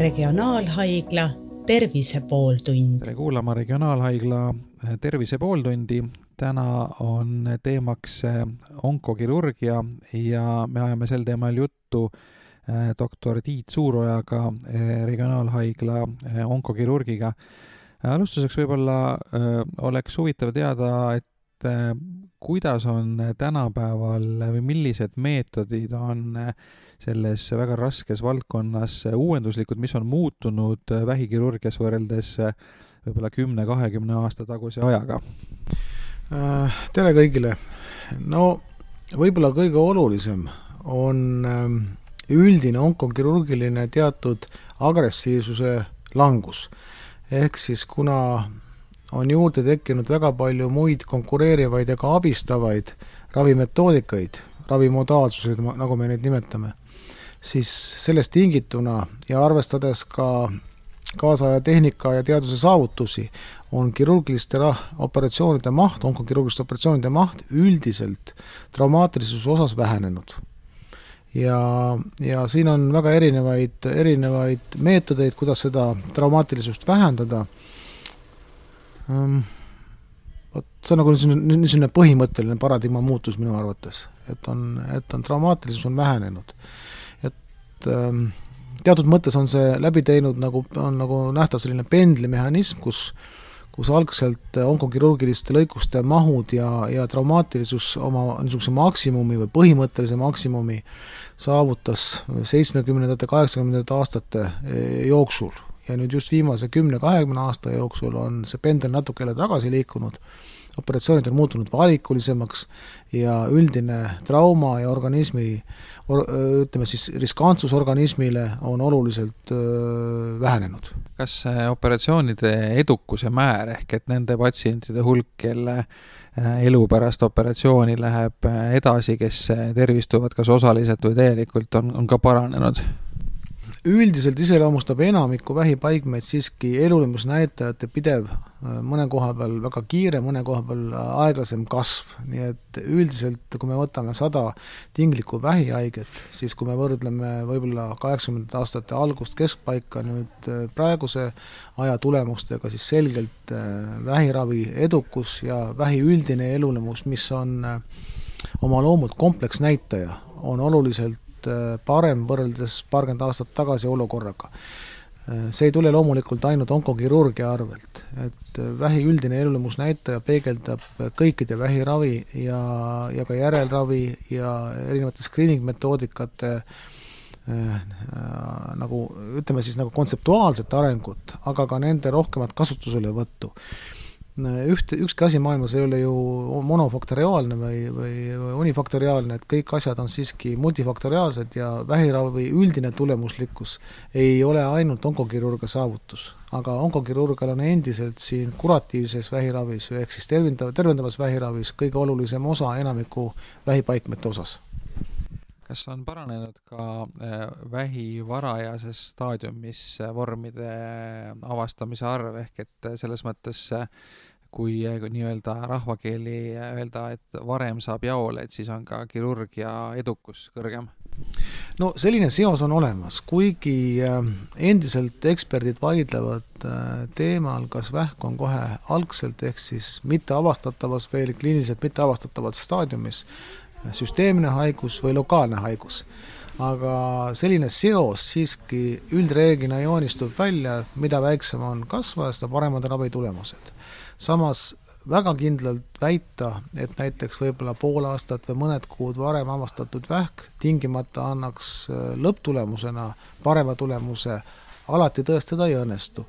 [0.00, 1.30] Regionaalhaigla
[1.66, 3.02] Tervise pooltund.
[3.04, 4.54] tere kuulama Regionaalhaigla
[5.00, 6.02] Tervise pooltundi.
[6.36, 8.22] täna on teemaks
[8.82, 12.10] onkokirurgia ja me ajame sel teemal juttu
[12.98, 14.52] doktor Tiit Suurojaga,
[15.04, 16.08] Regionaalhaigla
[16.46, 17.32] onkokirurgiga.
[18.04, 19.18] alustuseks võib-olla
[19.82, 21.68] oleks huvitav teada, et
[22.40, 26.38] kuidas on tänapäeval või millised meetodid on
[27.00, 32.34] selles väga raskes valdkonnas uuenduslikud, mis on muutunud vähikirurgias võrreldes
[33.06, 35.20] võib-olla kümne-kahekümne aasta taguse ajaga?
[36.92, 37.54] tere kõigile!
[38.20, 38.60] no
[39.16, 40.44] võib-olla kõige olulisem
[40.84, 41.46] on
[42.30, 44.46] üldine onkokirurgiline teatud
[44.80, 45.80] agressiivsuse
[46.14, 46.68] langus.
[47.30, 48.50] ehk siis kuna
[49.12, 52.92] on juurde tekkinud väga palju muid konkureerivaid ja ka abistavaid
[53.34, 56.72] ravimetoodikaid, ravimodaalsuseid, nagu me neid nimetame,
[57.40, 57.70] siis
[58.04, 60.50] sellest tingituna ja arvestades ka
[61.18, 63.30] kaasaja tehnika ja teaduse saavutusi,
[63.72, 64.58] on kirurgiliste
[64.98, 68.34] operatsioonide maht, onkokirurgiliste operatsioonide maht üldiselt
[68.72, 70.34] traumaatilisuse osas vähenenud.
[71.34, 71.58] ja,
[72.20, 77.44] ja siin on väga erinevaid, erinevaid meetodeid, kuidas seda traumaatilisust vähendada
[80.54, 85.22] vot see on nagu niisugune, niisugune põhimõtteline paradigma muutus minu arvates, et on, et on
[85.26, 86.54] traumaatilisus on vähenenud.
[87.80, 88.26] Et ähm,
[88.84, 93.08] teatud mõttes on see läbi teinud nagu, on nagu nähtav selline pendlimehhanism, kus
[93.70, 100.80] kus algselt onkokirurgiliste lõikuste mahud ja, ja traumaatilisus oma niisuguse maksimumi või põhimõttelise maksimumi
[101.40, 105.54] saavutas seitsmekümnendate, kaheksakümnendate aastate eh, jooksul.
[105.88, 110.18] Ja nüüd just viimase kümne-kahekümne aasta jooksul on see pendel natuke jälle tagasi liikunud,
[110.78, 112.66] operatsioonid on muutunud valikulisemaks
[113.12, 115.62] ja üldine trauma ja organismi
[116.08, 116.24] or,,
[116.64, 120.92] ütleme siis riskantsus organismile on oluliselt öö, vähenenud.
[121.16, 125.84] kas operatsioonide edukuse määr, ehk et nende patsientide hulk, kelle
[126.40, 132.80] elu pärast operatsiooni läheb edasi, kes tervistuvad kas osaliselt või täielikult, on, on ka paranenud?
[133.88, 138.26] Üldiselt iseloomustab enamikku vähipaikmeid siiski elulemusnäitajate pidev,
[138.60, 140.82] mõne koha peal väga kiire, mõne koha peal
[141.24, 144.50] aeglasem kasv, nii et üldiselt, kui me võtame sada
[144.96, 151.30] tinglikku vähihaiget, siis kui me võrdleme võib-olla kaheksakümnendate aastate algust keskpaika nüüd praeguse
[151.80, 153.54] aja tulemustega, siis selgelt
[154.04, 157.64] vähiravi edukus ja vähi üldine elulemus, mis on
[158.60, 164.50] oma loomult kompleksnäitaja, on oluliselt Äh, parem võrreldes paarkümmend aastat tagasi olukorraga.
[165.30, 170.84] Äh, see ei tule loomulikult ainult onkokirurgia arvelt, et äh, vähi üldine elulemusnäitaja peegeldab
[171.18, 172.14] kõikide vähiravi
[172.44, 172.60] ja,
[173.14, 174.02] ja ka järelravi
[174.34, 174.54] ja
[174.88, 176.58] erinevate screening metoodikate
[178.78, 178.98] nagu
[179.40, 183.48] ütleme siis nagu kontseptuaalset arengut, aga ka nende rohkemat kasutuselevõttu
[184.70, 186.12] ühte, ükski asi maailmas ei ole ju
[186.66, 188.14] monofaktoriaalne või, või
[188.62, 193.78] unifaktoriaalne, et kõik asjad on siiski multifaktoriaalsed ja vähiravi üldine tulemuslikkus
[194.14, 196.34] ei ole ainult onkokirurgia saavutus.
[196.52, 202.76] aga onkokirurgial on endiselt siin kuratiivses vähiravis ehk siis tervendav, tervendavas vähiravis kõige olulisem osa
[202.76, 203.32] enamiku
[203.66, 204.58] vähipaikmete osas
[205.70, 206.84] kas on paranenud ka
[207.22, 209.82] äh, vähi varajases staadiumis
[210.14, 210.70] vormide
[211.42, 213.68] avastamise arv, ehk et selles mõttes
[214.50, 220.90] kui nii-öelda rahvakeeli öelda, et varem saab jaole, et siis on ka kirurgia edukus kõrgem?
[221.78, 224.20] no selline seos on olemas, kuigi äh,
[224.70, 231.82] endiselt eksperdid vaidlevad äh, teemal, kas vähk on kohe algselt ehk siis mitteavastatavas veel kliiniliselt
[231.82, 233.24] mitteavastatavas staadiumis
[233.96, 236.04] süsteemne haigus või lokaalne haigus
[236.60, 236.94] aga
[237.38, 243.70] selline seos siiski üldreeglina joonistub välja, mida väiksem on kasvaja, seda paremad on ravitulemused
[244.20, 244.74] samas
[245.08, 251.30] väga kindlalt väita, et näiteks võib-olla pool aastat või mõned kuud varem avastatud vähk tingimata
[251.32, 253.10] annaks äh, lõpptulemusena
[253.44, 254.40] parema tulemuse,
[254.88, 256.26] alati tõestada ei õnnestu.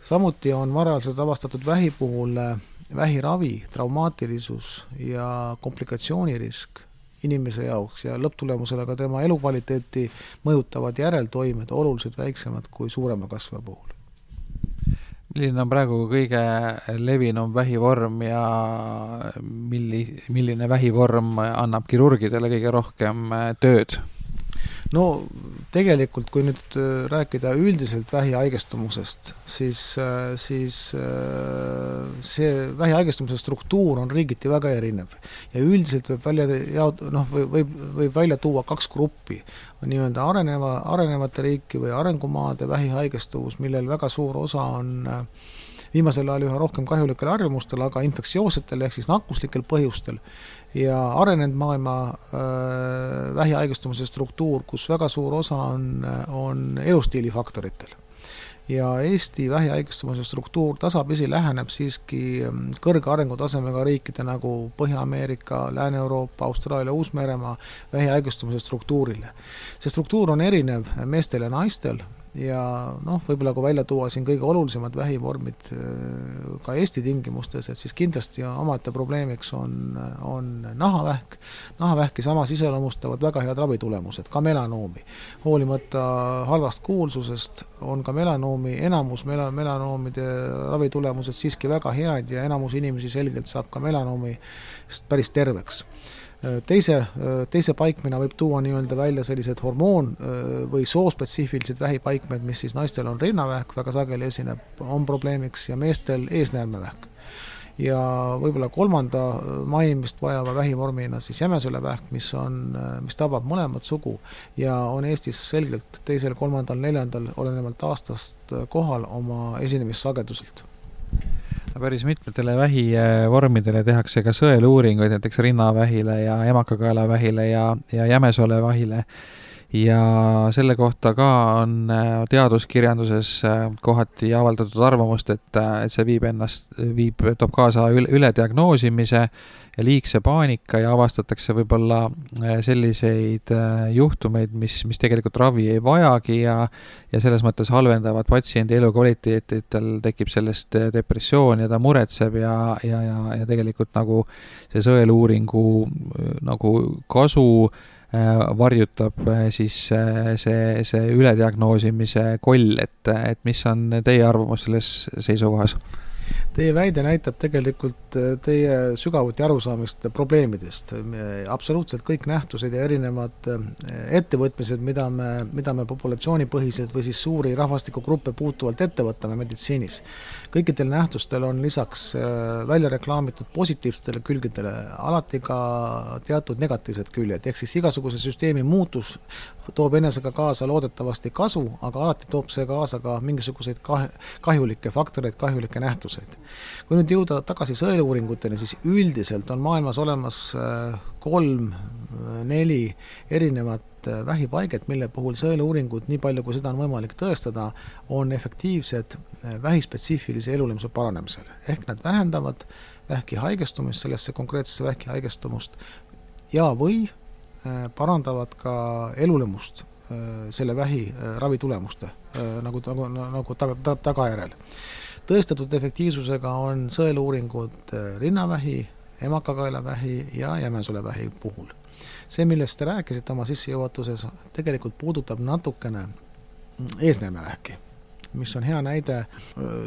[0.00, 2.56] samuti on varajaselt avastatud vähi puhul äh,
[2.94, 6.80] vähiravi traumaatilisus ja komplikatsioonirisk
[7.22, 10.10] inimese jaoks ja lõpptulemusena ka tema elukvaliteeti
[10.44, 13.87] mõjutavad järeltoimed oluliselt väiksemad kui suurema kasvaja puhul
[15.34, 16.42] milline on praegu kõige
[16.98, 18.44] levinum vähivorm ja
[19.42, 23.98] milli, milline vähivorm annab kirurgidele kõige rohkem äh, tööd?
[24.96, 25.04] No
[25.74, 34.10] tegelikult, kui nüüd äh, rääkida üldiselt vähihaigestumusest, siis, äh, siis äh, see vähihaigestumuse struktuur on
[34.10, 35.12] riigiti väga erinev.
[35.52, 36.48] ja üldiselt võib välja
[36.80, 39.42] jaot-, noh, või võib, võib välja tuua kaks gruppi,
[39.84, 45.04] nii-öelda areneva, arenevate riiki või arengumaade vähihaigestuvus, millel väga suur osa on
[45.92, 50.18] viimasel ajal üha rohkem kahjulikel harjumustel, aga infektsioossetel ehk siis nakkuslikel põhjustel
[50.74, 57.88] ja arenenud maailma äh, vähihaigestumise struktuur, kus väga suur osa on, on elustiili faktoritel.
[58.68, 66.92] ja Eesti vähihaigestumise struktuur tasapisi läheneb siiski ähm, kõrge arengutasemega riikide nagu Põhja-Ameerika, Lääne-Euroopa, Austraalia,
[66.92, 67.56] Uus-Meremaa
[67.92, 69.32] vähihaigestumise struktuurile.
[69.80, 72.04] see struktuur on erinev meestel ja naistel
[72.36, 72.60] ja
[73.04, 75.80] noh, võib-olla kui välja tuua siin kõige olulisemad vähivormid äh,
[76.64, 79.96] ka Eesti tingimustes, et siis kindlasti omaette probleemiks on,
[80.26, 81.38] on nahavähk,
[81.78, 85.04] nahavähki samas iseloomustavad väga head ravitulemused, ka melanoomi.
[85.44, 86.04] hoolimata
[86.48, 90.26] halvast kuulsusest on ka melanoomi, enamus mela-, melanoomide
[90.70, 95.84] ravitulemused siiski väga head ja enamus inimesi selgelt saab ka melanoomist päris terveks
[96.66, 97.00] teise,
[97.50, 100.14] teise paikmena võib tuua nii-öelda välja sellised hormoon-
[100.70, 106.28] või soospetsiifilised vähipaikmed, mis siis naistel on rinnavähk, väga sageli esineb, on probleemiks, ja meestel
[106.30, 107.08] eesnäärmevähk.
[107.78, 107.98] ja
[108.42, 109.20] võib-olla kolmanda
[109.66, 112.74] mainimist vajava vähivormina siis jämesolevähk, mis on,
[113.04, 114.16] mis tabab mõlemat sugu
[114.56, 120.64] ja on Eestis selgelt teisel, kolmandal, neljandal, olenevalt aastast kohal oma esinemissageduselt
[121.80, 129.04] päris mitmetele vähivormidele tehakse ka sõeluuringuid, näiteks rinnavähile ja emakakaelavähile ja, ja jämesolevähile.
[129.72, 130.02] Ja
[130.54, 131.28] selle kohta ka
[131.62, 137.52] on äh, teaduskirjanduses äh, kohati avaldatud arvamust, et, äh, et see viib ennast, viib, toob
[137.54, 139.28] kaasa üle, ülediagnoosimise
[139.78, 145.82] ja liigse paanika ja avastatakse võib-olla äh, selliseid äh, juhtumeid, mis, mis tegelikult ravi ei
[145.84, 146.56] vajagi ja
[147.12, 152.40] ja selles mõttes halvendavad patsiendi elukvaliteeti, et tal tekib sellest äh, depressioon ja ta muretseb
[152.40, 154.24] ja, ja, ja, ja tegelikult nagu
[154.72, 155.62] see sõeluuringu
[156.44, 156.74] nagu
[157.06, 157.46] kasu
[158.58, 159.18] varjutab
[159.52, 165.76] siis see, see ülediagnoosimise koll, et, et mis on teie arvamus selles seisukohas?
[166.58, 170.94] Teie väide näitab tegelikult äh, teie sügavuti arusaamist probleemidest.
[171.48, 173.68] absoluutselt kõik nähtused ja erinevad äh,
[174.18, 180.02] ettevõtmised, mida me, mida me populatsioonipõhiselt või siis suuri rahvastikugruppe puutuvalt ette võtame meditsiinis,
[180.54, 182.22] kõikidel nähtustel on lisaks äh,
[182.68, 185.58] välja reklaamitud positiivsetele külgedele alati ka
[186.26, 189.18] teatud negatiivsed küljed, ehk siis igasuguse süsteemi muutus
[189.74, 194.08] toob enesega kaasa loodetavasti kasu, aga alati toob see kaasa ka mingisuguseid kah-,
[194.44, 196.38] kahjulikke faktoreid, kahjulikke nähtuseid.
[196.88, 204.20] kui nüüd jõuda tagasi sõeluuringuteni, siis üldiselt on maailmas olemas äh, kolm-neli äh, erinevat äh,
[204.26, 207.70] vähipaiget, mille puhul sõeluuringud, nii palju kui seda on võimalik tõestada,
[208.08, 209.18] on efektiivsed
[209.62, 211.44] vähispetsiifilise elulemuse paranemisel.
[211.68, 212.64] ehk nad vähendavad
[213.08, 215.76] vähki haigestumist, sellesse konkreetsesse vähki haigestumust
[216.52, 217.08] ja või
[217.94, 218.74] parandavad ka
[219.16, 219.84] elulemust
[220.50, 222.08] selle vähi ravitulemuste
[222.62, 224.54] nagu, nagu, nagu taga, taga, tagajärjel
[225.28, 228.78] tõestatud efektiivsusega on sõeluuringud äh, rinnavähi,
[229.28, 231.68] emakakaelavähi ja jämesolevähi puhul.
[232.28, 234.26] See, millest te rääkisite oma sissejuhatuses,
[234.56, 236.06] tegelikult puudutab natukene
[237.00, 237.76] eesnäärmevähki,
[238.38, 239.18] mis on hea näide,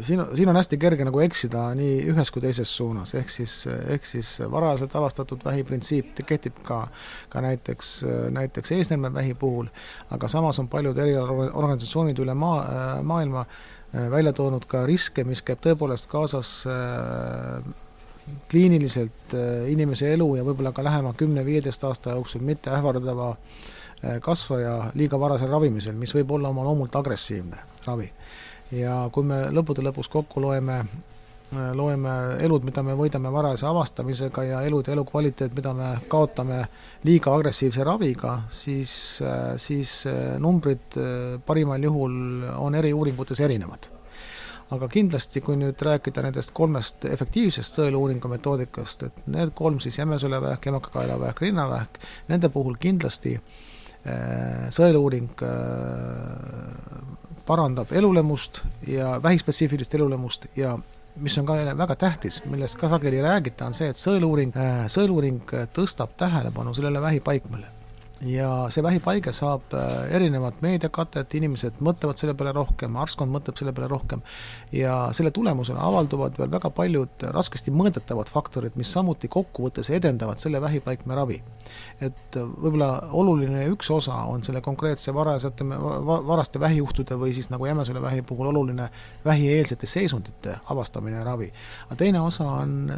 [0.01, 4.07] siin, siin on hästi kerge nagu eksida nii ühes kui teises suunas, ehk siis, ehk
[4.07, 6.81] siis varajaselt avastatud vähi printsiip kehtib ka,
[7.29, 7.93] ka näiteks,
[8.37, 9.69] näiteks eesnäärmevähi puhul,
[10.11, 12.65] aga samas on paljud erialaorganisatsioonid üle maa,
[13.03, 13.45] maailma
[13.91, 17.71] välja toonud ka riske, mis käib tõepoolest kaasas äh,
[18.51, 23.35] kliiniliselt äh, inimese elu ja võib-olla ka lähema kümne-viieteist aasta jooksul mitte ähvardava
[24.21, 28.07] kasvaja liiga varasel ravimisel, mis võib olla oma loomult agressiivne ravi.
[28.73, 30.79] ja kui me lõppude lõpuks kokku loeme
[31.51, 32.09] loeme
[32.39, 36.63] elud, mida me võidame varase avastamisega ja elud ja elukvaliteet, mida me kaotame
[37.03, 39.21] liiga agressiivse raviga, siis,
[39.57, 39.95] siis
[40.39, 40.97] numbrid
[41.45, 43.91] parimal juhul on eri uuringutes erinevad.
[44.71, 50.67] Aga kindlasti, kui nüüd rääkida nendest kolmest efektiivsest sõeluuringu metoodikast, et need kolm siis jämesolevähk,
[50.71, 51.99] emakakaelavähk, rinnavähk,
[52.31, 57.03] nende puhul kindlasti eh, sõeluuring eh,
[57.45, 60.77] parandab elulemust ja vähispetsiifilist elulemust ja
[61.15, 64.55] mis on ka jälle väga tähtis, millest ka sageli ei räägita, on see, et sõeluuring,
[64.55, 65.43] äh, sõeluuring
[65.75, 67.80] tõstab tähelepanu sellele vähipaikmele.
[68.25, 73.73] Ja see vähipaige saab äh, erinevat meediakatet, inimesed mõtlevad selle peale rohkem, arstkond mõtleb selle
[73.73, 74.21] peale rohkem
[74.75, 80.61] ja selle tulemusena avalduvad veel väga paljud raskesti mõõdetavad faktorid, mis samuti kokkuvõttes edendavad selle
[80.61, 81.41] vähipaikme ravi.
[82.01, 88.01] et võib-olla oluline üks osa on selle konkreetse varasete, varaste vähijuhtude või siis nagu Jämesõle
[88.01, 88.89] vähi puhul oluline
[89.25, 91.51] vähieelsete seisundite avastamine ja ravi.
[91.87, 92.91] aga teine osa on,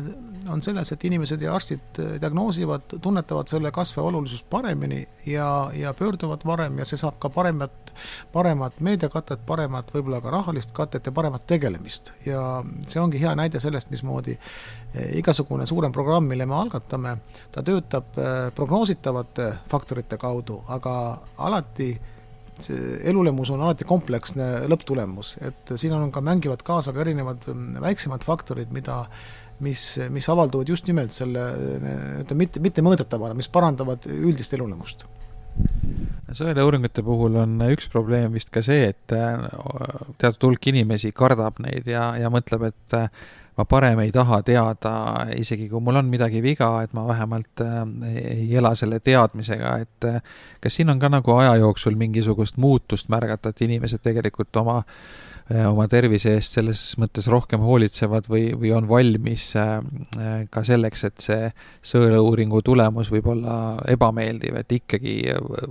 [0.50, 6.46] on selles, et inimesed ja arstid diagnoosivad, tunnetavad selle kasve olulisust paremini ja, ja pöörduvad
[6.46, 7.94] varem ja see saab ka paremat,
[8.34, 12.14] paremat meediakatet, paremat võib-olla ka rahalist katet ja paremat tegelemist.
[12.26, 17.18] ja see ongi hea näide sellest, mismoodi eh, igasugune suurem programm, mille me algatame,
[17.52, 20.96] ta töötab eh, prognoositavate faktorite kaudu, aga
[21.38, 21.94] alati
[22.62, 27.80] see elulemus on alati kompleksne lõpptulemus, et siin on ka, mängivad kaasa ka erinevad mm,
[27.82, 29.04] väiksemad faktorid, mida
[29.60, 31.44] mis, mis avalduvad just nimelt selle
[32.24, 35.06] ütleme, mitte, mitte mõõdetavana, mis parandavad üldist elulemust.
[36.34, 39.44] Sõeluuringute puhul on üks probleem vist ka see, et äh,
[40.18, 43.12] teatud hulk inimesi kardab neid ja, ja mõtleb, et äh,
[43.60, 44.94] ma parem ei taha teada,
[45.38, 47.84] isegi kui mul on midagi viga, et ma vähemalt äh,
[48.24, 50.10] ei ela selle teadmisega, et
[50.64, 54.98] kas siin on ka nagu aja jooksul mingisugust muutust märgata, et inimesed tegelikult oma äh,
[55.52, 59.76] oma tervise eest selles mõttes rohkem hoolitsevad või, või on valmis äh,
[60.18, 61.52] äh, ka selleks, et see
[61.84, 63.58] sõeluuringu tulemus võib olla
[63.92, 65.18] ebameeldiv, et ikkagi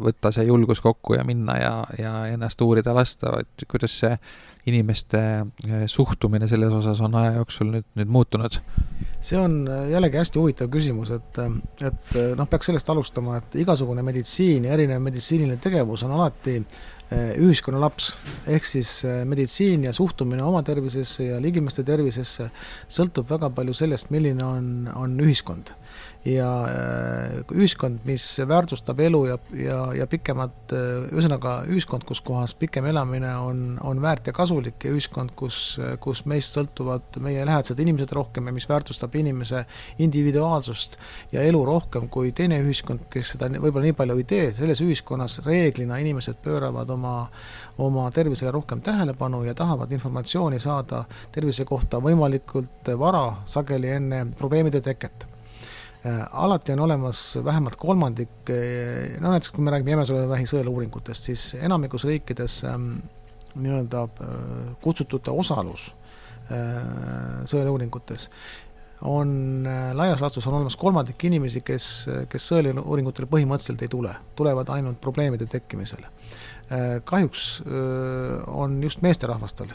[0.02, 4.16] võtta see julgus kokku ja minna ja, ja ennast uurida lasta, et kuidas see
[4.70, 5.18] inimeste
[5.90, 8.60] suhtumine selles osas on aja jooksul nüüd, nüüd muutunud?
[9.22, 11.40] see on jällegi hästi huvitav küsimus, et,
[11.86, 16.56] et noh, peaks sellest alustama, et igasugune meditsiin ja erinev meditsiiniline tegevus on alati
[17.12, 18.12] Eh, ühiskonna laps,
[18.48, 22.46] ehk siis eh, meditsiin ja suhtumine oma tervisesse ja ligimeste tervisesse
[22.88, 25.74] sõltub väga palju sellest, milline on, on ühiskond
[26.24, 32.54] ja äh, ühiskond, mis väärtustab elu ja, ja, ja pikemat, äh, ühesõnaga ühiskond, kus kohas
[32.58, 37.80] pikem elamine on, on väärt ja kasulik ja ühiskond, kus, kus meist sõltuvad meie lähedased
[37.82, 39.64] inimesed rohkem ja mis väärtustab inimese
[40.04, 40.96] individuaalsust
[41.34, 45.40] ja elu rohkem kui teine ühiskond, kes seda võib-olla nii palju ei tee, selles ühiskonnas
[45.46, 47.16] reeglina inimesed pööravad oma
[47.82, 54.80] oma tervisele rohkem tähelepanu ja tahavad informatsiooni saada tervise kohta võimalikult vara, sageli enne probleemide
[54.84, 55.31] teket
[56.30, 62.04] alati on olemas vähemalt kolmandik, äh, no näiteks kui me räägime jämesolevähi sõeluuringutest, siis enamikus
[62.08, 62.94] riikides ähm,
[63.54, 65.92] nii-öelda äh, kutsutute osalus
[67.46, 68.24] sõeluuringutes
[69.08, 69.66] on
[69.98, 71.86] laias laastus on olemas kolmandik inimesi, kes,
[72.30, 76.06] kes sõeluuringutele põhimõtteliselt ei tule, tulevad ainult probleemide tekkimisele.
[77.04, 77.62] kahjuks
[78.46, 79.72] on just meesterahvastel,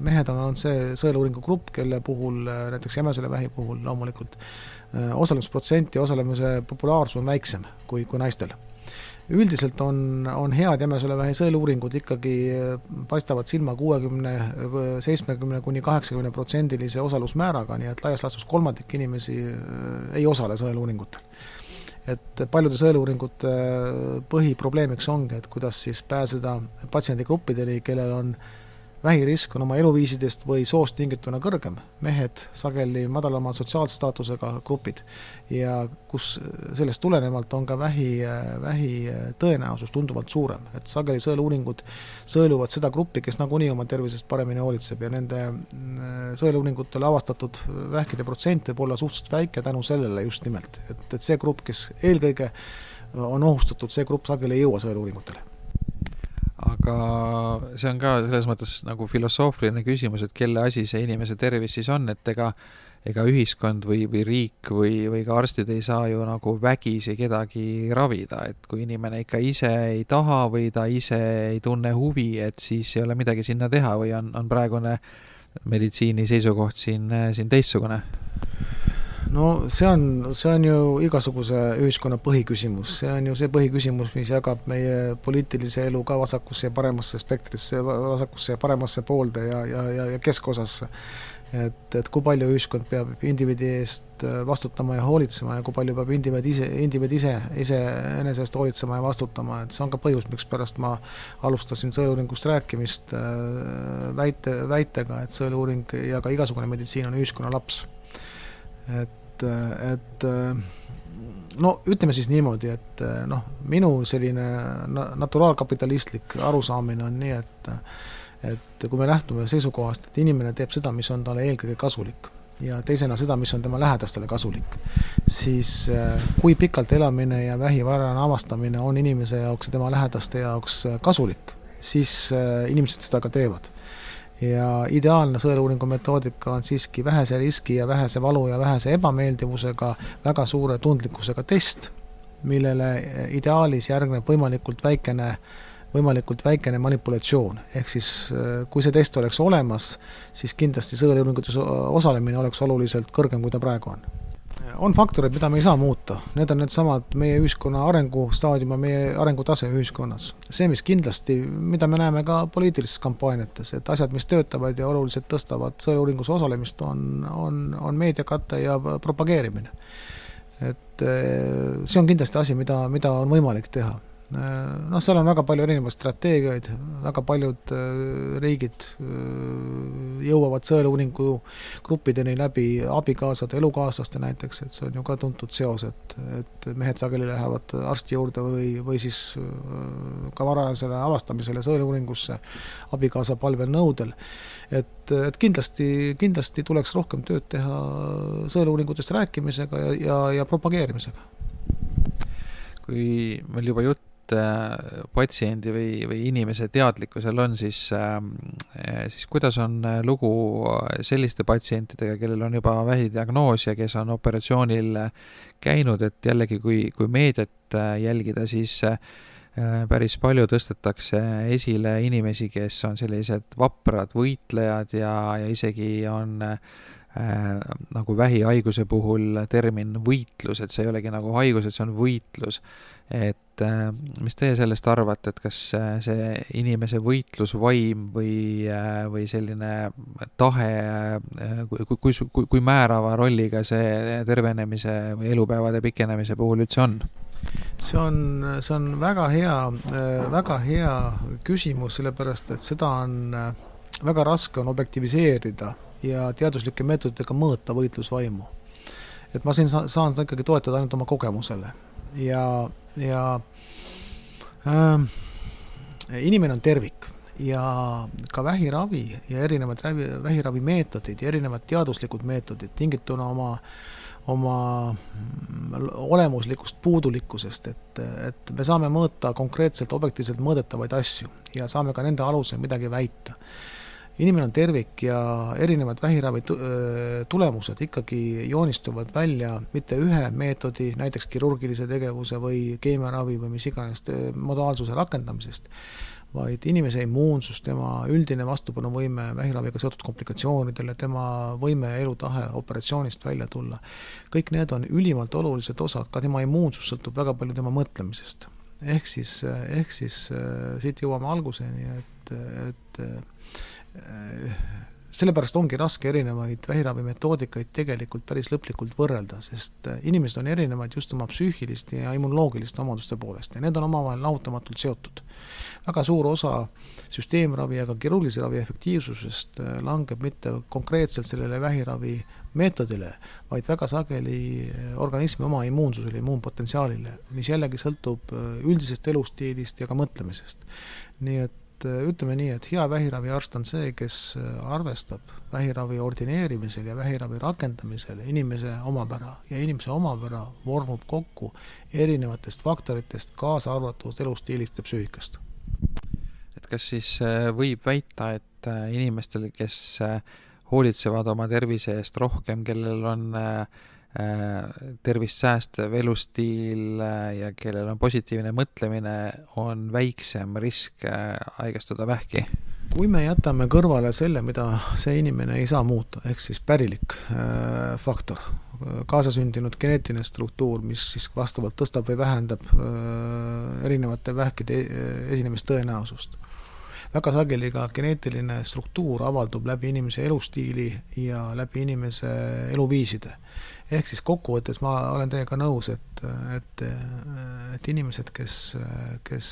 [0.00, 4.38] mehed on olnud see sõeluuringu grupp, kelle puhul näiteks jämesolevähi puhul loomulikult
[4.94, 8.50] Äh, osalemisprotsent ja osalemise populaarsus on väiksem kui, kui naistel.
[9.30, 12.74] Üldiselt on, on head jämesolevähi sõeluuringud ikkagi äh,
[13.08, 14.34] paistavad silma kuuekümne,
[15.04, 21.24] seitsmekümne kuni kaheksakümne protsendilise osalusmääraga, nii et laias laastus kolmandik inimesi äh, ei osale sõeluuringutel.
[22.10, 23.50] Et paljude sõeluuringute
[24.32, 26.56] põhiprobleemiks ongi, et kuidas siis pääseda
[26.90, 28.59] patsiendigruppideni, kellel on äh,
[29.04, 35.00] vähirisk on oma eluviisidest või soost tingituna kõrgem, mehed sageli madalama sotsiaalse staatusega grupid
[35.50, 35.80] ja
[36.10, 36.34] kus
[36.76, 38.10] sellest tulenevalt on ka vähi,
[38.60, 38.92] vähi
[39.40, 41.84] tõenäosus tunduvalt suurem, et sageli sõeluuringud
[42.28, 47.62] sõeluvad seda gruppi, kes nagunii oma tervisest paremini hoolitseb ja nende mm, sõeluuringutel avastatud
[47.96, 51.88] vähkide protsent võib olla suhteliselt väike tänu sellele just nimelt, et, et see grupp, kes
[52.02, 52.52] eelkõige
[53.16, 55.49] on ohustatud, see grupp sageli ei jõua sõeluuringutele
[56.74, 61.76] aga see on ka selles mõttes nagu filosoofiline küsimus, et kelle asi see inimese tervis
[61.78, 62.52] siis on, et ega
[63.08, 67.88] ega ühiskond või, või riik või, või ka arstid ei saa ju nagu vägisi kedagi
[67.96, 71.20] ravida, et kui inimene ikka ise ei taha või ta ise
[71.54, 74.98] ei tunne huvi, et siis ei ole midagi sinna teha või on, on praegune
[75.64, 78.02] meditsiini seisukoht siin, siin teistsugune?
[79.30, 84.30] No see on, see on ju igasuguse ühiskonna põhiküsimus, see on ju see põhiküsimus, mis
[84.32, 89.84] jagab meie poliitilise elu ka vasakusse ja paremasse spektrisse, vasakusse ja paremasse poolde ja, ja,
[89.98, 90.88] ja, ja keskosasse.
[91.50, 95.96] et, et kui palju ühiskond peab indiviidi eest äh, vastutama ja hoolitsema ja kui palju
[95.98, 100.28] peab indiviid ise, indiviid ise, iseenese eest hoolitsema ja vastutama, et see on ka põhjus,
[100.30, 100.92] mikspärast ma
[101.42, 107.82] alustasin sõeluuringust rääkimist äh, väite, väitega, et sõeluuring ja ka igasugune meditsiin on ühiskonna laps.
[108.90, 114.46] Et et, et no ütleme siis niimoodi, et noh, minu selline
[115.20, 117.72] naturaalkapitalistlik arusaamine on nii, et
[118.40, 122.30] et kui me lähtume seisukohast, et inimene teeb seda, mis on talle eelkõige kasulik,
[122.64, 124.76] ja teisena seda, mis on tema lähedastele kasulik,
[125.28, 125.90] siis
[126.40, 131.52] kui pikalt elamine ja vähi varajane avastamine on inimese jaoks ja tema lähedaste jaoks kasulik,
[131.80, 132.30] siis
[132.68, 133.70] inimesed seda ka teevad
[134.40, 139.94] ja ideaalne sõeluuringu metoodika on siiski vähese riski ja vähese valu ja vähese ebameeldivusega,
[140.24, 141.90] väga suure tundlikkusega test,
[142.42, 142.92] millele
[143.36, 145.34] ideaalis järgneb võimalikult väikene,
[145.94, 147.60] võimalikult väikene manipulatsioon.
[147.74, 148.32] ehk siis
[148.70, 149.92] kui see test oleks olemas,
[150.32, 151.60] siis kindlasti sõeluuringutes
[152.00, 154.19] osalemine oleks oluliselt kõrgem, kui ta praegu on
[154.80, 159.00] on faktoreid, mida me ei saa muuta, need on needsamad meie ühiskonna arengustaadium ja meie
[159.18, 160.34] arengutase ühiskonnas.
[160.50, 165.28] see, mis kindlasti, mida me näeme ka poliitilistes kampaaniates, et asjad, mis töötavad ja oluliselt
[165.28, 169.70] tõstavad sõeluuringus osalemist, on, on, on meediakate ja propageerimine.
[170.60, 173.96] et eh, see on kindlasti asi, mida, mida on võimalik teha
[174.30, 176.68] noh, seal on väga palju erinevaid strateegiaid,
[177.04, 178.02] väga paljud äh,
[178.42, 181.32] riigid äh, jõuavad sõeluuringu
[181.86, 187.00] gruppideni läbi abikaasade, elukaaslaste näiteks, et see on ju ka tuntud seos, et, et mehed
[187.02, 192.38] sageli lähevad arsti juurde või, või siis äh, ka varajasele avastamisele sõeluuringusse
[192.96, 194.14] abikaasa palvel nõudel.
[194.70, 197.82] et, et kindlasti, kindlasti tuleks rohkem tööd teha
[198.52, 201.28] sõeluuringutest rääkimisega ja, ja, ja propageerimisega
[202.90, 208.28] kui meil juba jutt Äh, patsiendi või, või inimese teadlikkusel on, siis, ähm,
[208.78, 210.30] äh, siis kuidas on äh, lugu
[211.02, 215.00] selliste patsientidega, kellel on juba vähidiagnoos ja kes on operatsioonil
[215.60, 218.80] käinud, et jällegi, kui, kui meediat jälgida, siis
[219.90, 221.20] päris palju tõstetakse
[221.54, 226.38] esile inimesi, kes on sellised vaprad võitlejad ja, ja isegi on
[227.10, 232.60] nagu vähihaiguse puhul termin võitlus, et see ei olegi nagu haigus, et see on võitlus
[233.10, 233.90] et äh,
[234.22, 236.28] mis teie sellest arvate, et kas äh, see
[236.60, 238.34] inimese võitlusvaim või,
[238.70, 239.90] äh, või selline
[240.38, 240.68] tahe,
[241.70, 247.00] kui, kui, kui, kui määrava rolliga see tervenemise või elupäevade pikenemise puhul üldse on?
[247.80, 248.16] see on,
[248.60, 249.58] see on väga hea,
[250.30, 250.94] väga hea
[251.44, 253.32] küsimus, sellepärast et seda on
[254.04, 255.72] väga raske on objektiviseerida
[256.02, 258.44] ja teaduslike meetoditega mõõta võitlusvaimu.
[259.34, 261.72] et ma siin saan seda ikkagi toetada ainult oma kogemusele
[262.14, 263.40] ja ja
[264.66, 265.00] äh,
[266.20, 267.06] inimene on tervik
[267.38, 267.62] ja
[268.32, 273.58] ka vähiravi ja erinevad vähi, vähiravimeetodid ja erinevad teaduslikud meetodid tingituna oma
[274.26, 274.94] oma
[275.94, 282.22] olemuslikust puudulikkusest, et, et me saame mõõta konkreetselt objektiivselt mõõdetavaid asju ja saame ka nende
[282.22, 283.34] alusel midagi väita
[284.20, 285.18] inimene on tervik ja
[285.58, 286.42] erinevad vähiravi
[287.28, 294.04] tulemused ikkagi joonistuvad välja mitte ühe meetodi, näiteks kirurgilise tegevuse või keemiaravi või mis iganes
[294.34, 295.70] modaalsuse rakendamisest,
[296.34, 301.24] vaid inimese immuunsus, tema üldine vastupanuvõime vähiraviga seotud komplikatsioonidele, tema
[301.60, 303.80] võime ja elutahe operatsioonist välja tulla,
[304.34, 308.48] kõik need on ülimalt olulised osad, ka tema immuunsus sõltub väga palju tema mõtlemisest.
[308.80, 310.30] ehk siis, ehk siis
[310.80, 312.32] siit jõuame alguseni, et,
[312.68, 313.02] et
[315.10, 321.26] sellepärast ongi raske erinevaid vähiravimetoodikaid tegelikult päris lõplikult võrrelda, sest inimesed on erinevad just oma
[321.30, 325.22] psüühiliste ja immunoloogiliste omaduste poolest ja need on omavahel lahutamatult seotud.
[325.86, 326.66] väga suur osa
[327.10, 332.20] süsteemravi ja ka kirurgilise ravi efektiivsusest langeb mitte konkreetselt sellele vähiravi
[332.54, 333.12] meetodile,
[333.50, 340.66] vaid väga sageli organismi oma immuunsusele, immuunpotentsiaalile, mis jällegi sõltub üldisest elustiilist ja ka mõtlemisest.
[341.20, 345.98] nii et et äh, ütleme nii, et hea vähiraviarst on see, kes äh, arvestab vähiravi
[346.00, 351.52] ordineerimisel ja vähiravi rakendamisel inimese omapära ja inimese omapära vormub kokku
[351.92, 355.38] erinevatest faktoritest, kaasa arvatud elustiilist ja psüühikast.
[356.56, 358.46] et kas siis äh, võib väita, et
[358.92, 360.02] inimestel, kes
[360.70, 363.80] hoolitsevad oma tervise eest rohkem, kellel on äh,
[365.02, 369.14] tervist säästev elustiil äh, ja kellel on positiivne mõtlemine,
[369.62, 372.44] on väiksem risk äh, haigestuda vähki?
[372.90, 374.64] kui me jätame kõrvale selle, mida
[374.98, 378.42] see inimene ei saa muuta, ehk siis pärilik äh, faktor,
[379.06, 384.80] kaasasündinud geneetiline struktuur, mis siis vastavalt tõstab või vähendab äh, erinevate vähkide
[385.30, 386.34] esinemistõenäosust.
[387.14, 392.34] väga sageli ka geneetiline struktuur avaldub läbi inimese elustiili ja läbi inimese
[392.72, 393.36] eluviiside
[393.90, 396.22] ehk siis kokkuvõttes ma olen teiega nõus, et,
[396.54, 396.82] et,
[397.74, 398.56] et inimesed, kes,
[399.26, 399.48] kes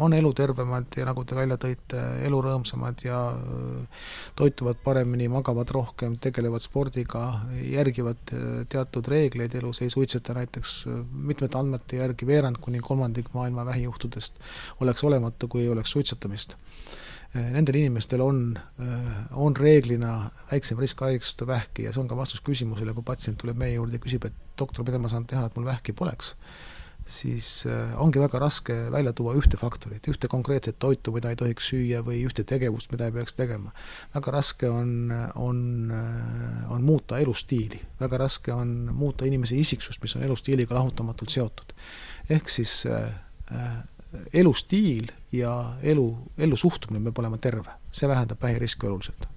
[0.00, 3.20] on elutervemad ja nagu te välja tõite, elurõõmsamad ja
[4.38, 7.26] toituvad paremini, magavad rohkem, tegelevad spordiga,
[7.60, 8.34] järgivad
[8.72, 10.76] teatud reegleid elus, ei suitseta näiteks
[11.12, 14.40] mitmete andmete järgi veerand kuni kolmandik maailma vähijuhtudest
[14.80, 16.56] oleks olematu, kui ei oleks suitsetamist
[17.32, 18.42] nendel inimestel on,
[19.40, 23.56] on reeglina väiksem risk haigestuda vähki ja see on ka vastus küsimusele, kui patsient tuleb
[23.56, 26.34] meie juurde ja küsib, et doktor, mida ma saan teha, et mul vähki poleks
[27.06, 31.70] siis äh, ongi väga raske välja tuua ühte faktorit, ühte konkreetset toitu, mida ei tohiks
[31.72, 33.72] süüa või ühte tegevust, mida ei peaks tegema.
[34.14, 35.58] väga raske on, on,
[36.70, 41.74] on muuta elustiili, väga raske on muuta inimese isiksust, mis on elustiiliga lahutamatult seotud.
[42.30, 42.84] ehk siis
[44.32, 46.06] elustiil ja elu,
[46.38, 49.28] ellu suhtumine peab olema terve, see vähendab vähiriski oluliselt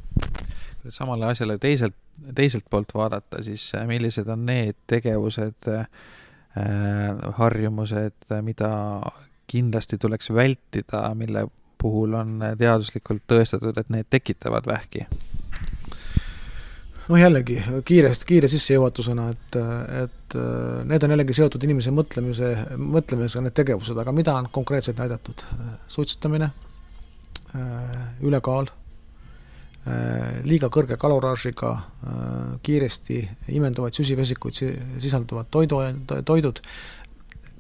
[0.94, 1.96] samale asjale teiselt,
[2.36, 5.88] teiselt poolt vaadata, siis millised on need tegevused äh,
[6.56, 9.02] Äh, harjumused, mida
[9.48, 11.48] kindlasti tuleks vältida, mille
[11.82, 15.04] puhul on teaduslikult tõestatud, et need tekitavad vähki?
[17.10, 19.60] Noh, jällegi kiirest, kiire sissejuhatusena, et,
[20.04, 20.38] et
[20.90, 25.46] need on jällegi seotud inimese mõtlemise, mõtlemisega, need tegevused, aga mida on konkreetselt näidatud?
[25.96, 26.50] suitsetamine,
[28.26, 28.68] ülekaal
[29.86, 32.22] Äh, liiga kõrge kaloraažiga, äh,
[32.66, 33.20] kiiresti
[33.54, 34.58] imenduvaid süsivesikuid
[35.04, 35.78] sisalduvad toidu,
[36.26, 36.62] toidud,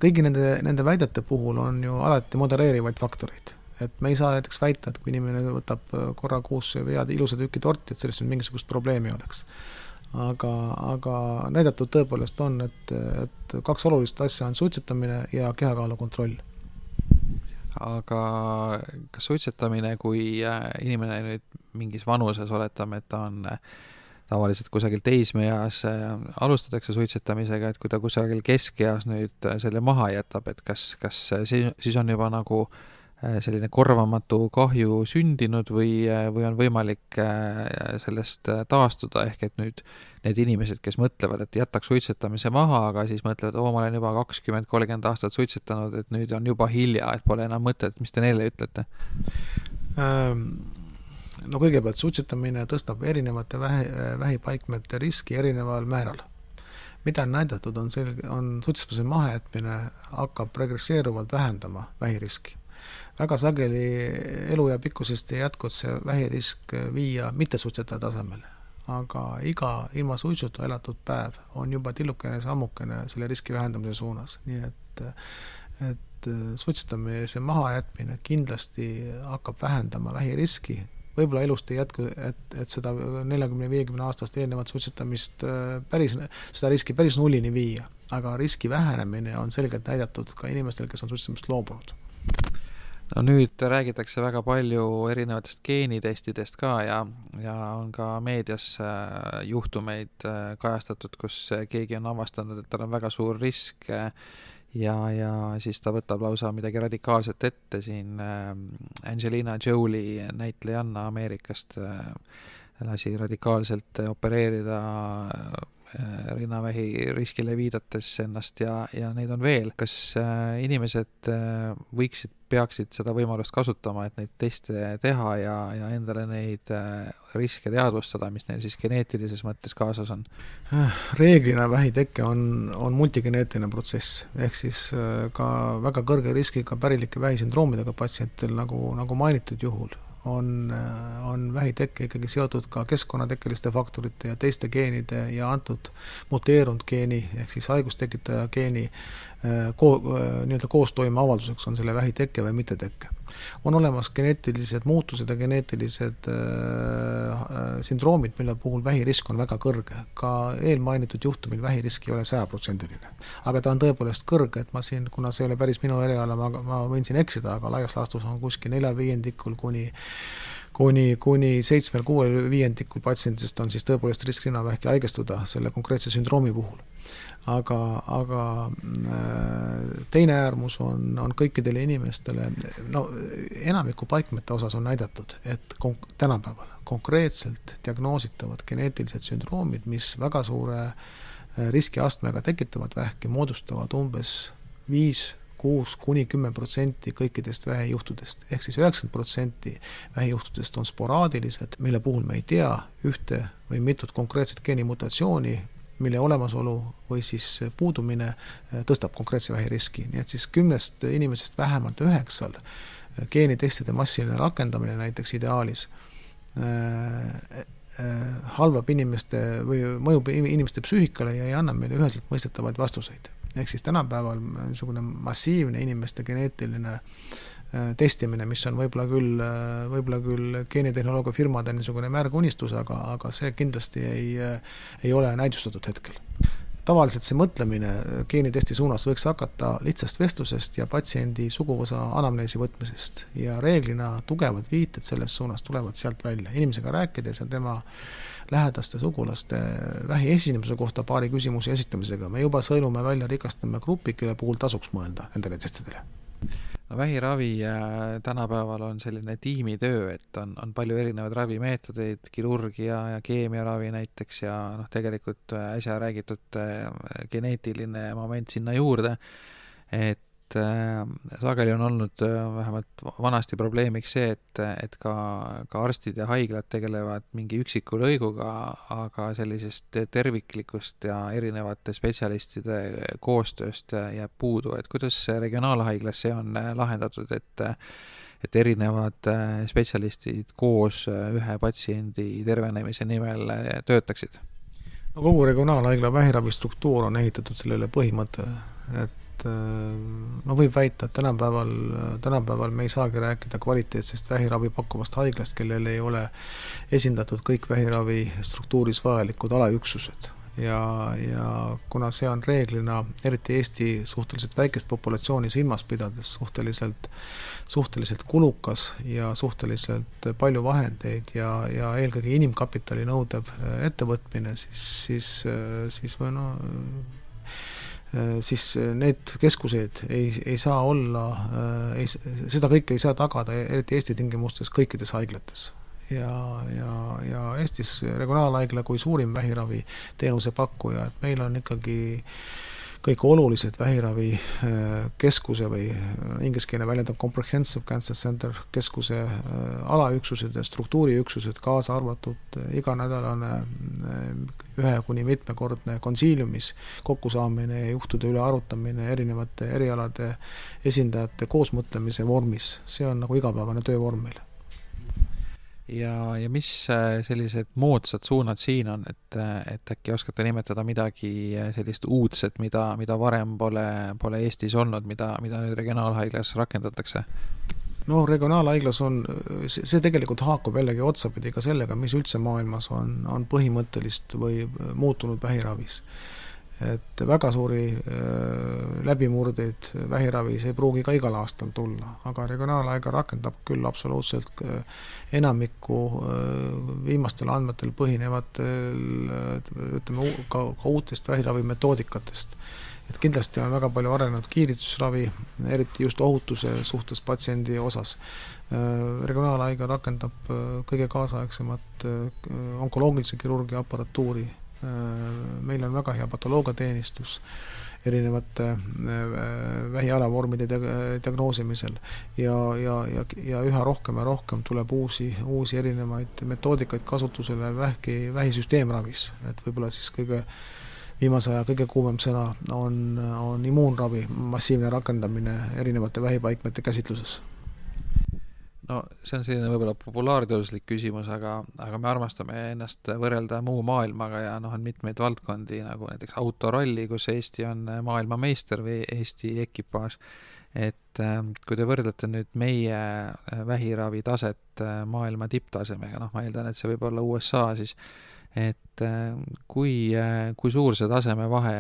[0.02, 3.54] kõigi nende, nende väidete puhul on ju alati modereerivaid faktoreid.
[3.82, 7.60] Et me ei saa näiteks väita, et kui inimene võtab korra kuus head ilusa tüki
[7.64, 9.46] torti, et sellest nüüd mingisugust probleemi oleks.
[10.14, 10.52] aga,
[10.96, 11.16] aga
[11.52, 12.92] näidatud tõepoolest on, et,
[13.24, 16.38] et kaks olulist asja on suitsetamine ja kehakaalu kontroll
[17.82, 18.22] aga
[19.14, 23.60] kas suitsetamine, kui äh, inimene nüüd mingis vanuses, oletame, et ta on äh,
[24.30, 26.06] tavaliselt kusagil teismeeas äh,
[26.42, 31.72] alustatakse suitsetamisega, et kui ta kusagil keskeas nüüd selle maha jätab, et kas, kas siis,
[31.82, 32.66] siis on juba nagu
[33.22, 37.18] selline korvamatu kahju sündinud või, või on võimalik
[38.04, 39.82] sellest taastuda, ehk et nüüd
[40.26, 44.12] need inimesed, kes mõtlevad, et jätaks suitsetamise maha, aga siis mõtlevad, oo, ma olen juba
[44.20, 48.26] kakskümmend, kolmkümmend aastat suitsetanud, et nüüd on juba hilja, et pole enam mõtet, mis te
[48.26, 48.88] neile ütlete
[50.02, 50.50] ähm,?
[51.46, 53.88] no kõigepealt suitsetamine tõstab erinevate vähi,
[54.20, 56.20] vähipaikmete riski erineval määral.
[57.06, 59.80] mida on näidatud, on selge, on suitsetamise mahajätmine
[60.12, 62.56] hakkab regresseeruvalt vähendama vähiriski
[63.20, 63.86] väga sageli
[64.54, 68.56] eluea pikkusest ei jätku, et see vähirisk viia mittesuitsetaja tasemele
[68.88, 74.66] aga iga ilma suitsuta elatud päev on juba tillukene sammukene selle riski vähendamise suunas, nii
[74.68, 75.06] et
[75.86, 78.86] et suitsetamise mahajätmine kindlasti
[79.24, 80.78] hakkab vähendama vähiriski,
[81.18, 82.94] võib-olla elust ei jätku, et, et seda
[83.28, 86.18] neljakümne, viiekümne aastast eelnevat suitsetamist äh, päris,
[86.52, 91.14] seda riski päris nullini viia, aga riski vähenemine on selgelt näidatud ka inimestel, kes on
[91.14, 91.94] suitsetamist loobunud
[93.14, 97.00] no nüüd räägitakse väga palju erinevatest geenitestidest ka ja,
[97.42, 101.38] ja on ka meedias äh, juhtumeid äh, kajastatud, kus
[101.70, 104.10] keegi on avastanud, et tal on väga suur risk äh,
[104.74, 108.18] ja, ja siis ta võtab lausa midagi radikaalset ette siin
[109.06, 111.78] Angelina Jolie näitlejanna Ameerikast
[112.84, 114.82] lasi radikaalselt opereerida
[116.36, 119.72] rinnavähi riskile viidates ennast ja, ja neid on veel.
[119.80, 119.94] kas
[120.60, 121.30] inimesed
[121.96, 127.72] võiksid peaksid seda võimalust kasutama, et neid teste teha ja, ja endale neid äh, riske
[127.74, 130.24] teadvustada, mis neil siis geneetilises mõttes kaasas on?
[131.20, 135.48] reeglina vähiteke on, on multigeneetiline protsess, ehk siis äh, ka
[135.84, 139.94] väga kõrge riskiga pärilike vähisündroomidega patsientidel, nagu, nagu mainitud juhul,
[140.26, 145.92] on, äh, on vähiteke ikkagi seotud ka keskkonnatekkeliste faktorite ja teiste geenide ja antud
[146.32, 149.35] muteerunud geeni ehk siis haigustekitaja geeni Äh,
[149.76, 153.12] ko-, äh, nii-öelda koostoime avalduseks on selle vähi teke või mitteteke.
[153.66, 157.46] on olemas geneetilised muutused ja geneetilised äh,
[157.82, 160.06] sündroomid, mille puhul vähirisk on väga kõrge.
[160.14, 163.14] ka eelmainitud juhtumil vähirisk ei ole sajaprotsendiline.
[163.46, 166.36] aga ta on tõepoolest kõrge, et ma siin, kuna see ei ole päris minu eriala,
[166.36, 169.92] ma, ma võin siin eksida, aga laias laastus on kuskil neljal viiendikul kuni
[170.76, 176.84] kuni, kuni seitsmel-kuuel viiendikul patsientidest on siis tõepoolest risk rinnavähki haigestuda selle konkreetse sündroomi puhul
[177.46, 182.50] aga, aga äh, teine äärmus on, on kõikidele inimestele,
[182.94, 183.06] no
[183.62, 190.82] enamiku paikmete osas on näidatud, et konk-, tänapäeval konkreetselt diagnoositavad geneetilised sündroomid, mis väga suure
[190.86, 194.36] äh, riskiastmega tekitavad vähki, moodustavad umbes
[194.90, 198.44] viis kuus kuni kümme protsenti kõikidest vähijuhtudest.
[198.52, 199.78] Ehk siis üheksakümmend protsenti
[200.16, 202.70] vähijuhtudest on sporaadilised, mille puhul me ei tea
[203.06, 205.56] ühte või mitut konkreetset geenimutatsiooni,
[206.00, 206.76] mille olemasolu
[207.10, 213.28] või siis puudumine eh, tõstab konkreetse vähiriski, nii et siis kümnest inimesest vähemalt üheksal eh,
[213.32, 215.88] geenitestide massiline rakendamine näiteks ideaalis
[216.60, 217.66] äh,
[218.58, 223.30] halvab inimeste või mõjub inimeste psüühikale ja ei anna meile üheselt mõistetavaid vastuseid.
[223.56, 227.00] ehk siis tänapäeval niisugune massiivne inimeste geneetiline
[227.98, 229.42] testimine, mis on võib-olla küll,
[229.92, 234.30] võib-olla küll geenitehnoloogia firmade niisugune märgunistus, aga, aga see kindlasti ei,
[235.04, 236.20] ei ole näidustatud hetkel.
[236.86, 237.90] Tavaliselt see mõtlemine
[238.30, 245.08] geenitesti suunas võiks hakata lihtsast vestlusest ja patsiendi suguvõsa anamneesi võtmisest ja reeglina tugevad viited
[245.08, 247.80] selles suunas tulevad sealt välja, inimesega rääkides ja tema
[248.54, 249.58] lähedaste sugulaste
[250.08, 252.30] vähiesinemise kohta paari küsimuse esitamisega.
[252.30, 256.06] Me juba sõelume välja, rikastame gruppi, kelle puhul tasuks mõelda nendele testidele
[256.98, 257.78] vähiravi äh,
[258.24, 264.56] tänapäeval on selline tiimitöö, et on, on palju erinevaid ravimeetodeid, kirurgia ja keemiaravi näiteks ja
[264.78, 269.16] noh, tegelikult äh, äsja räägitud äh, geneetiline moment sinna juurde,
[269.92, 270.25] et
[270.56, 275.14] et äh, sageli on olnud äh, vähemalt vanasti probleemiks see, et, et ka,
[275.70, 278.50] ka arstid ja haiglad tegelevad mingi üksiku lõiguga,
[278.96, 282.80] aga sellisest terviklikust ja erinevate spetsialistide
[283.20, 287.68] koostööst jääb puudu, et kuidas regionaalhaiglas see on äh, lahendatud, et
[288.46, 289.26] et erinevad
[289.66, 293.50] spetsialistid koos ühe patsiendi tervenemise nimel
[293.88, 294.38] töötaksid?
[295.16, 298.52] no kogu regionaalhaigla vähiravi struktuur on ehitatud sellele põhimõttele,
[299.02, 301.72] et et äh, no võib väita, et tänapäeval,
[302.22, 306.30] tänapäeval me ei saagi rääkida kvaliteetsest vähiravi pakkuvast haiglast, kellel ei ole
[306.92, 310.32] esindatud kõik vähiravi struktuuris vajalikud alaüksused.
[310.58, 317.10] ja, ja kuna see on reeglina, eriti Eesti suhteliselt väikest populatsiooni silmas pidades, suhteliselt,
[317.68, 323.52] suhteliselt kulukas ja suhteliselt palju vahendeid ja, ja eelkõige inimkapitali nõudev
[323.84, 325.30] ettevõtmine, siis, siis,
[326.00, 327.25] siis või no Äh,
[328.46, 332.08] siis äh, need keskused ei, ei saa olla, äh, ei,
[332.52, 335.72] seda kõike ei saa tagada, eriti Eesti tingimustes, kõikides haiglates.
[336.10, 336.32] ja,
[336.76, 336.92] ja,
[337.26, 342.75] ja Eestis regionaalhaigla kui suurim vähiraviteenuse pakkuja, et meil on ikkagi äh,
[343.06, 345.98] kõik olulised vähiravikeskuse äh, või äh,
[346.48, 349.36] ingliskeelne väljend on comprehensive cancer center keskuse äh,
[349.94, 353.52] alaüksused ja struktuuriüksused, kaasa arvatud iganädalane
[354.82, 360.34] ühe kuni mitmekordne konsiiliumis kokkusaamine ja juhtude üle arutamine erinevate erialade
[360.86, 364.45] esindajate koosmõtlemise vormis, see on nagu igapäevane töövorm meil
[365.88, 370.84] ja, ja mis äh, sellised moodsad suunad siin on, et, äh, et äkki oskate nimetada
[370.84, 373.86] midagi äh, sellist uudset, mida, mida varem pole,
[374.22, 377.24] pole Eestis olnud, mida, mida nüüd regionaalhaiglas rakendatakse?
[378.06, 379.24] no regionaalhaiglas on,
[379.68, 385.42] see tegelikult haakub jällegi otsapidi ka sellega, mis üldse maailmas on, on põhimõttelist või muutunud
[385.42, 386.04] vähiravis
[386.84, 393.62] et väga suuri äh, läbimurdeid vähiravis ei pruugi ka igal aastal tulla, aga regionaalhaigla rakendab
[393.68, 394.82] küll absoluutselt äh,
[395.40, 396.34] enamikku äh,
[397.06, 399.00] viimastel andmetel põhinevatel
[400.02, 402.58] ütleme, ka, ka uutest vähiravimetoodikatest.
[403.10, 405.30] et kindlasti on väga palju arenenud kiiritusravi,
[405.70, 408.18] eriti just ohutuse suhtes patsiendi osas.
[409.30, 410.50] regionaalhaigla rakendab
[410.90, 412.06] kõige kaasaegsemat
[412.82, 414.48] onkoloogilise kirurgia aparatuuri
[414.82, 417.40] meil on väga hea patoloogiateenistus
[418.06, 418.78] erinevate äh,
[419.94, 420.68] vähialavormide
[421.24, 421.96] diagnoosimisel
[422.38, 428.34] ja, ja, ja, ja üha rohkem ja rohkem tuleb uusi, uusi erinevaid metoodikaid kasutusele vähki,
[428.34, 430.44] vähisüsteemravis, et võib-olla siis kõige
[431.22, 437.40] viimase aja kõige kuumem sõna on, on immuunravi massiivne rakendamine erinevate vähipaikmete käsitluses
[438.90, 444.42] no see on selline võib-olla populaarteaduslik küsimus, aga, aga me armastame ennast võrrelda muu maailmaga
[444.44, 450.20] ja noh, on mitmeid valdkondi nagu näiteks autoralli, kus Eesti on maailmameister või Eesti ekipaaž.
[450.76, 456.44] et äh, kui te võrdlete nüüd meie äh, vähiravi taset äh, maailma tipptasemega, noh, ma
[456.44, 457.96] eeldan, et see võib olla USA, siis
[458.56, 459.02] et
[459.68, 460.14] kui,
[460.56, 461.80] kui suur see tasemevahe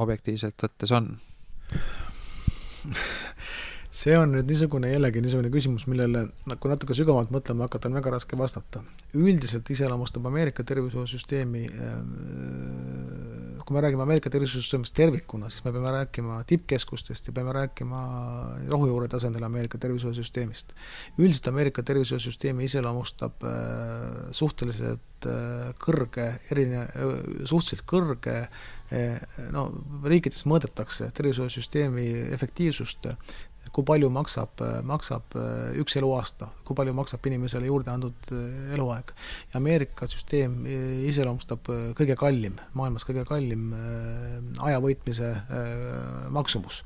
[0.00, 1.10] objektiivselt võttes on?
[3.96, 6.26] see on nüüd niisugune jällegi niisugune küsimus, millele
[6.60, 8.82] kui natuke sügavamalt mõtlema hakata, on väga raske vastata.
[9.16, 11.96] üldiselt iseloomustab Ameerika tervishoiusüsteemi, äh,
[13.64, 18.02] kui me räägime Ameerika tervishoiusüsteemist tervikuna, siis me peame rääkima tippkeskustest ja peame rääkima
[18.68, 20.76] rohujuure tasandil Ameerika tervishoiusüsteemist.
[21.18, 23.50] üldiselt Ameerika tervishoiusüsteemi iseloomustab äh,
[24.30, 26.88] suhteliselt äh, kõrge, erine-,
[27.44, 28.48] suhteliselt kõrge
[29.50, 29.64] no
[30.06, 32.04] riikides mõõdetakse tervishoiusüsteemi
[32.36, 33.08] efektiivsust
[33.74, 39.12] kui palju maksab, maksab äh, üks eluaasta, kui palju maksab inimesele juurde antud äh, eluaeg.
[39.52, 43.72] ja Ameerika süsteem äh, iseloomustab kõige kallim, maailmas kõige kallim
[44.62, 45.32] aja võitmise
[46.34, 46.82] maksumus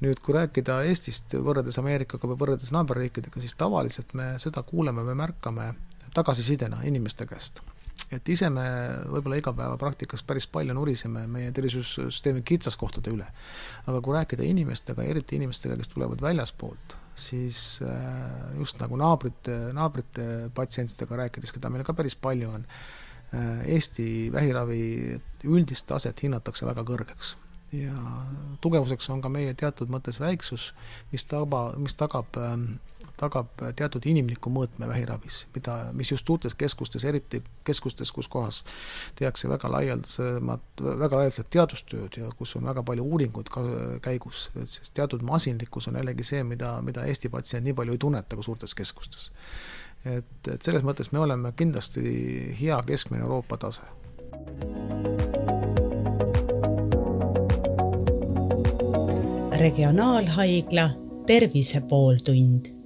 [0.00, 5.18] nüüd, kui rääkida Eestist võrreldes Ameerikaga või võrreldes naaberriikidega, siis tavaliselt me seda kuuleme või
[5.20, 5.72] märkame
[6.16, 7.60] tagasisidena inimeste käest
[8.14, 8.64] et ise me
[9.10, 13.26] võib-olla igapäevapraktikas päris palju nuriseme meie tervishoiusüsteemi kitsaskohtade üle.
[13.86, 20.50] aga kui rääkida inimestega, eriti inimestega, kes tulevad väljaspoolt, siis äh, just nagu naabrite, naabrite
[20.54, 22.66] patsientidega rääkides, keda meil ka päris palju on,
[23.34, 24.82] äh, Eesti vähiravi
[25.44, 27.36] üldist taset hinnatakse väga kõrgeks
[27.72, 27.94] ja
[28.60, 30.70] tugevuseks on ka meie teatud mõttes väiksus,
[31.12, 32.80] mis taba, mis tagab, ähm,
[33.20, 38.62] tagab teatud inimliku mõõtme vähiravis, mida, mis just suurtes keskustes, eriti keskustes, kus kohas
[39.18, 43.64] tehakse väga laialdasemat, väga laialdaselt teadustööd ja kus on väga palju uuringuid ka
[44.04, 48.02] käigus, et siis teatud masinlikkus on jällegi see, mida, mida Eesti patsient nii palju ei
[48.06, 49.30] tunneta kui suurtes keskustes.
[50.04, 53.84] et, et selles mõttes me oleme kindlasti hea keskmine Euroopa tase.
[59.60, 60.90] regionaalhaigla
[61.26, 62.79] Tervise pooltund